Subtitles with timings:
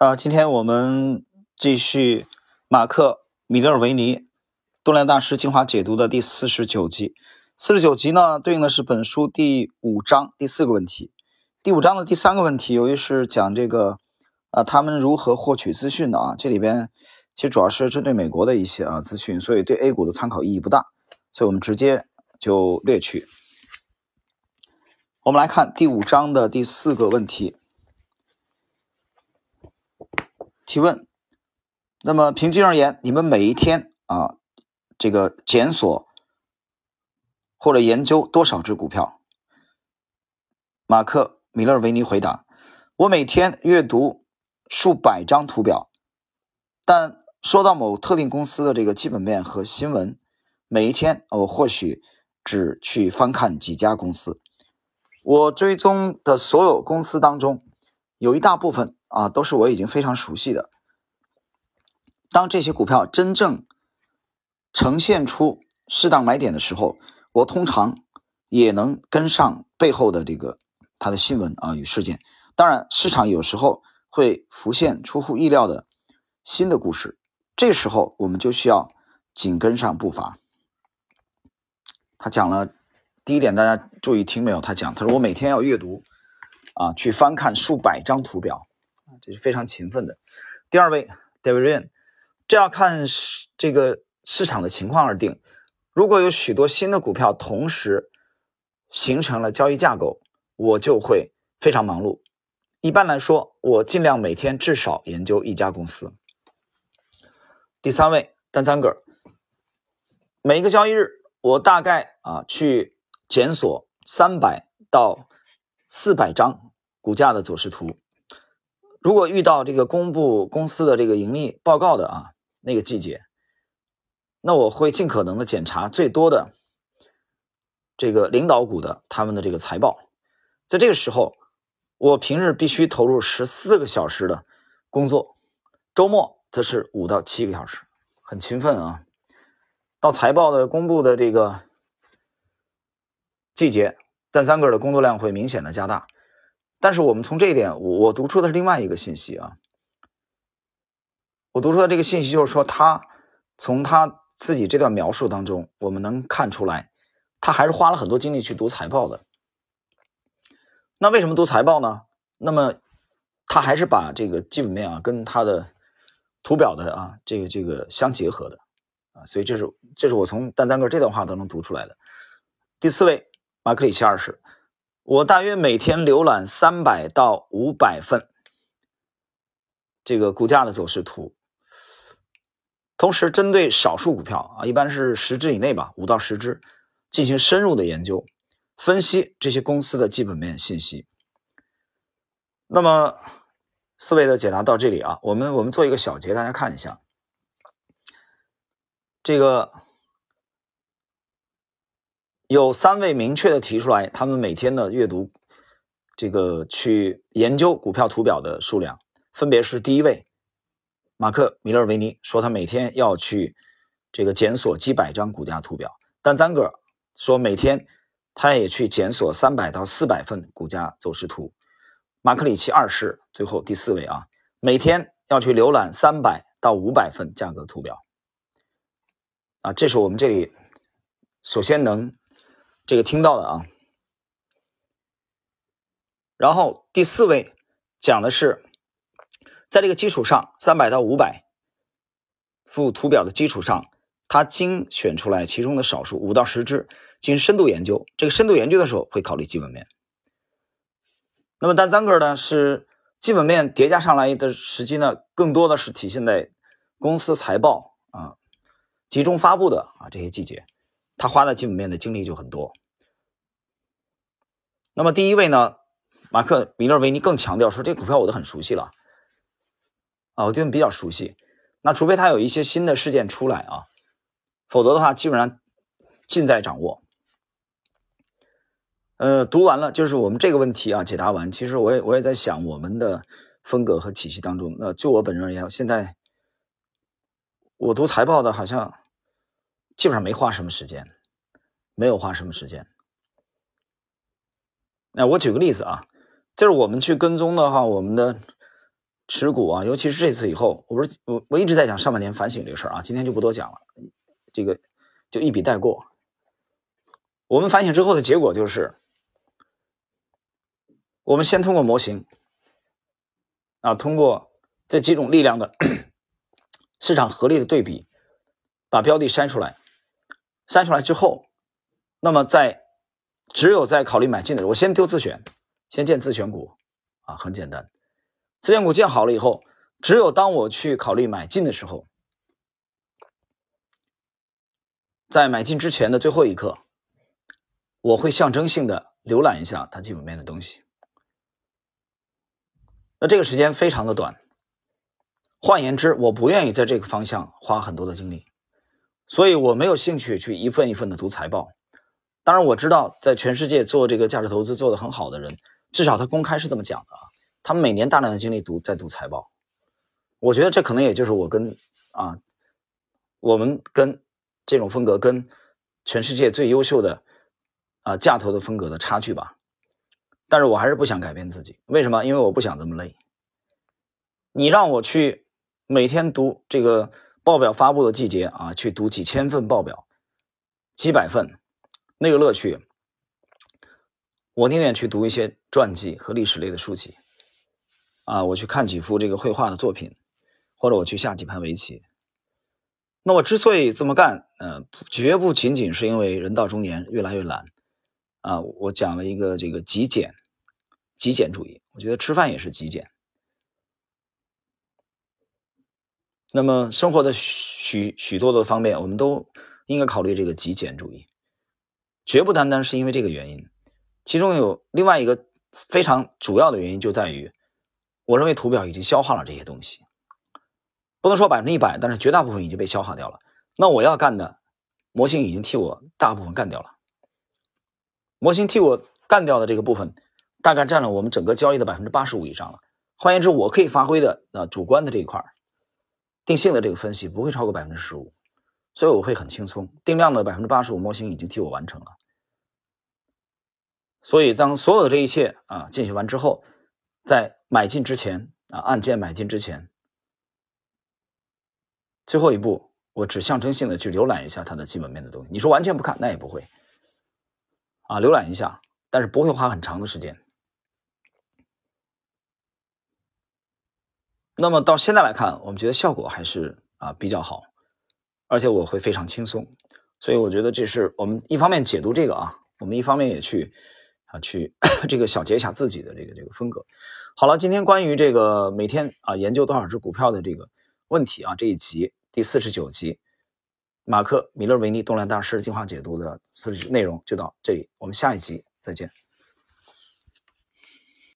[0.00, 2.26] 啊，今天我们继续
[2.68, 4.28] 马克·米勒尔维尼
[4.82, 7.12] 动量大师精华解读的第四十九集。
[7.58, 11.12] 四十九集呢，对应的是本书第五章第四个问题。
[11.62, 13.98] 第五章的第三个问题，由于是讲这个
[14.52, 16.88] 啊，他们如何获取资讯的啊，这里边
[17.34, 20.86] 其实主要是针对美国的一些啊资讯，所以对 A 股的参考意义不大，
[21.30, 22.06] 所以我们直接
[22.38, 23.26] 就略去。
[25.24, 27.54] 我们来看第五章的第四个问题。
[30.70, 31.04] 提问，
[32.04, 34.36] 那么平均而言，你们每一天啊，
[34.96, 36.06] 这个检索
[37.58, 39.20] 或者研究多少只股票？
[40.86, 42.44] 马克·米勒维尼回答：
[42.98, 44.24] 我每天阅读
[44.68, 45.90] 数百张图表，
[46.84, 50.16] 但说到某特定公司的这个基本面和新闻，
[50.68, 52.00] 每一天我或许
[52.44, 54.40] 只去翻看几家公司。
[55.24, 57.64] 我追踪的所有公司当中，
[58.20, 58.94] 有一大部分。
[59.10, 60.70] 啊，都是我已经非常熟悉的。
[62.30, 63.66] 当这些股票真正
[64.72, 65.58] 呈现出
[65.88, 66.96] 适当买点的时候，
[67.32, 67.98] 我通常
[68.48, 70.60] 也能跟上背后的这个
[71.00, 72.20] 它的新闻啊与事件。
[72.54, 75.88] 当然，市场有时候会浮现出乎意料的
[76.44, 77.18] 新的故事，
[77.56, 78.92] 这时候我们就需要
[79.34, 80.38] 紧跟上步伐。
[82.16, 82.68] 他讲了
[83.24, 84.60] 第一点，大家注意听没有？
[84.60, 86.04] 他讲，他说我每天要阅读
[86.80, 88.66] 啊，去翻看数百张图表。
[89.20, 90.16] 这是非常勤奋的。
[90.70, 91.06] 第二位
[91.42, 91.88] ，David Ryan，
[92.48, 93.04] 这要看
[93.58, 95.38] 这个市场的情况而定。
[95.92, 98.10] 如果有许多新的股票同时
[98.88, 100.22] 形成了交易架构，
[100.56, 102.22] 我就会非常忙碌。
[102.80, 106.14] 一般来说，我尽量每天至少研究一家公司。
[107.82, 109.02] 第三位，Dan Zanger，
[110.40, 111.10] 每一个交易日，
[111.42, 112.96] 我大概啊去
[113.28, 115.28] 检索三百到
[115.92, 117.98] 四百张股价的走势图。
[119.00, 123.24] 如果遇到这个公布公司的这个盈利报告的啊那个季节，
[124.40, 126.52] 那我会尽可能的检查最多的
[127.96, 129.98] 这个领导股的他们的这个财报。
[130.68, 131.36] 在这个时候，
[131.98, 134.44] 我平日必须投入十四个小时的
[134.90, 135.36] 工作，
[135.92, 137.78] 周末则是五到七个小时，
[138.22, 139.04] 很勤奋啊。
[139.98, 141.62] 到财报的公布的这个
[143.54, 143.98] 季节，
[144.30, 146.06] 但三个的工作量会明显的加大。
[146.78, 149.56] 但是我们从这一点，我我读出的是另外一个信息啊。
[151.52, 153.02] 我读出的这个信息就是说，他
[153.58, 156.90] 从他自己这段描述当中，我们能看出来，
[157.40, 159.24] 他还是花了很多精力去读财报的。
[160.98, 162.02] 那为什么读财报呢？
[162.38, 162.74] 那么
[163.46, 165.72] 他还是把这个基本面啊跟他的
[166.42, 168.58] 图表的啊这个这个相结合的
[169.12, 171.96] 啊，所以这是这是我从丹丹哥这段话当中读出来的。
[172.78, 173.28] 第四位，
[173.70, 174.40] 马克里奇二十。
[175.04, 178.28] 我大约每天浏览三百到五百份
[180.02, 181.36] 这个股价的走势图，
[182.96, 186.60] 同时针对少数股票啊，一般是十只以内吧，五到十只，
[187.12, 188.26] 进行深入的研究，
[188.76, 191.06] 分析这些公司的基本面信息。
[192.66, 193.20] 那么
[193.98, 197.00] 四位的解答到这里啊，我们我们做一个小结，大家看一下
[199.22, 199.72] 这个。
[202.50, 205.30] 有三位明确的提出来，他们每天的阅读，
[206.16, 208.98] 这个去研究股票图表的数量，
[209.32, 210.26] 分别是第一位，
[211.16, 213.54] 马克·米勒维尼说他每天要去
[214.10, 216.72] 这个检索几百张股价图表，但丹格尔
[217.14, 217.86] 说每天
[218.34, 221.52] 他也去检索三百到四百份股价走势图，
[222.20, 224.26] 马克里奇二世最后第四位啊，
[224.58, 228.04] 每天要去浏览三百到五百份价格图表，
[229.60, 230.50] 啊，这是我们这里
[231.44, 232.12] 首先能。
[232.90, 233.66] 这个听到的啊，
[236.36, 237.54] 然后第四位
[238.00, 238.64] 讲的是，
[239.68, 241.44] 在这个基础上，三百到五百
[242.64, 243.88] 幅图表的基础上，
[244.26, 246.88] 他精选出来其中的少数五到十只
[247.20, 248.06] 进行深度研究。
[248.16, 249.86] 这个深度研究的时候会考虑基本面。
[251.60, 252.88] 那么单三个呢是
[253.20, 256.50] 基本面叠加上来的时机呢，更多的是体现在
[256.98, 258.34] 公司财报啊
[259.08, 260.66] 集中发布的啊这些季节，
[261.20, 262.72] 他花的基本面的精力就很多。
[264.94, 265.76] 那么第一位呢，
[266.30, 268.90] 马克·米勒维尼更强调说，这股票我都很熟悉了，
[270.34, 271.36] 啊，我对你比较熟悉。
[271.82, 273.84] 那除非他有一些新的事件出来啊，
[274.66, 275.60] 否则的话，基本上
[276.26, 277.02] 尽在掌握。
[279.18, 281.52] 呃，读完了就是我们这个问题啊，解答完。
[281.52, 283.22] 其实我也我也在想，我们的
[283.62, 286.16] 风格和体系当中，那就我本人而言，现在
[287.76, 288.94] 我读财报的，好像
[290.00, 291.06] 基本上没花什么时间，
[291.94, 292.86] 没有花什么时间。
[295.12, 296.06] 那我举个例子啊，
[296.56, 298.40] 就是我们去跟踪的话，我们的
[299.28, 303.82] 持股啊，尤其是这次以后，我不是我我一直在讲上半年反省这个事儿啊，今天就不多讲了，
[304.54, 304.80] 这个
[305.30, 306.06] 就一笔带过。
[307.46, 308.98] 我们反省之后的结果就是，
[311.24, 312.24] 我们先通过模型
[313.82, 314.50] 啊，通过
[314.88, 315.74] 这几种力量的
[316.98, 318.06] 市场合力的对比，
[318.88, 319.76] 把标的筛出来，
[320.70, 321.46] 筛出来之后，
[322.20, 322.80] 那么在
[323.52, 325.42] 只有在考虑买进的时候，我先丢自选，
[325.88, 326.76] 先建自选股
[327.22, 327.90] 啊，很简单。
[328.60, 329.64] 自选股建好了以后，
[330.00, 332.06] 只有当我去考虑买进的时候，
[335.28, 336.78] 在买进之前的最后一刻，
[338.00, 340.84] 我会象征性的浏览一下它基本面的东西。
[343.18, 344.40] 那这个时间非常的短，
[345.60, 348.46] 换言之，我不愿意在这个方向花很多的精力，
[349.30, 351.68] 所以我没有兴趣去一份一份的读财报。
[352.42, 355.56] 当然，我知道在全世界做这个价值投资做得很好的人，
[355.92, 357.30] 至少他公开是这么讲的啊。
[357.62, 359.52] 他们每年大量的精力读在读财报，
[360.40, 361.76] 我觉得这可能也就是我跟
[362.10, 362.40] 啊，
[363.38, 364.20] 我们跟
[364.66, 365.48] 这种风格跟
[366.04, 367.22] 全世界最优秀的
[368.02, 369.56] 啊价投的风格的差距吧。
[370.48, 372.24] 但是我还是不想改变自己，为什么？
[372.24, 373.14] 因为我不想这么累。
[374.50, 375.46] 你让我去
[375.86, 377.12] 每天读这个
[377.42, 380.06] 报表发布的季节啊，去读几千份报表，
[380.94, 381.58] 几百份，
[382.18, 382.86] 那个乐趣，
[384.54, 387.16] 我宁愿去读一些传记和历史类的书籍。
[388.24, 390.14] 啊，我去看几幅这个绘画的作品，
[390.76, 392.02] 或者我去下几盘围棋。
[393.22, 397.64] 那我之所以这么干，呃，绝不仅仅是因为人到中年越来越懒
[398.42, 398.60] 啊。
[398.60, 400.32] 我讲了一个这个极简，
[401.18, 403.10] 极简主义，我觉得吃饭也是极简。
[406.52, 409.48] 那么生活的许许多多方面，我们都
[409.86, 411.26] 应该考虑这个极简主义，
[412.24, 413.68] 绝不单单是因为这个原因，
[414.24, 415.46] 其中有另外一个
[415.88, 417.52] 非常主要的原因就在于。
[418.26, 420.04] 我认为图表已经消化了这些东西，
[421.20, 423.40] 不能说百分之一百，但是绝大部分已经被消化掉了。
[423.76, 424.58] 那我要干的，
[425.10, 426.92] 模型已经替我大部分干掉了。
[428.38, 430.14] 模型替我干掉的这个部分，
[430.62, 432.78] 大概占了我们整个交易的百分之八十五以上了。
[433.16, 435.44] 换言之，我可以发挥的啊主观的这一块
[436.44, 438.32] 定性的这个分析不会超过百分之十五，
[438.94, 439.88] 所以我会很轻松。
[440.04, 442.06] 定量的百分之八十五，模型已经替我完成了。
[444.22, 446.64] 所以当所有的这一切啊进行完之后。
[447.22, 449.90] 在买进之前啊，按键买进之前，
[452.26, 455.50] 最后一步，我只象征性的去浏览一下它的基本面的东西。
[455.52, 456.62] 你说完全不看，那也不会
[458.08, 460.34] 啊，浏览一下，但是不会花很长的时间。
[464.60, 467.62] 那么到现在来看，我们觉得效果还是啊比较好，
[468.46, 469.66] 而且我会非常轻松，
[470.20, 473.72] 所以我觉得这是我们一方面解读这个啊，我们一方面也去。
[474.32, 474.72] 啊，去
[475.10, 476.86] 这个小结一下自己的这个这个风格。
[477.34, 480.68] 好了，今天关于这个每天啊研究多少只股票的这个
[481.08, 483.18] 问题啊，这一集第四十九集，
[484.04, 489.10] 马克·米勒维尼动量大师进化解读的四十内容就到这里，我们下一集再见。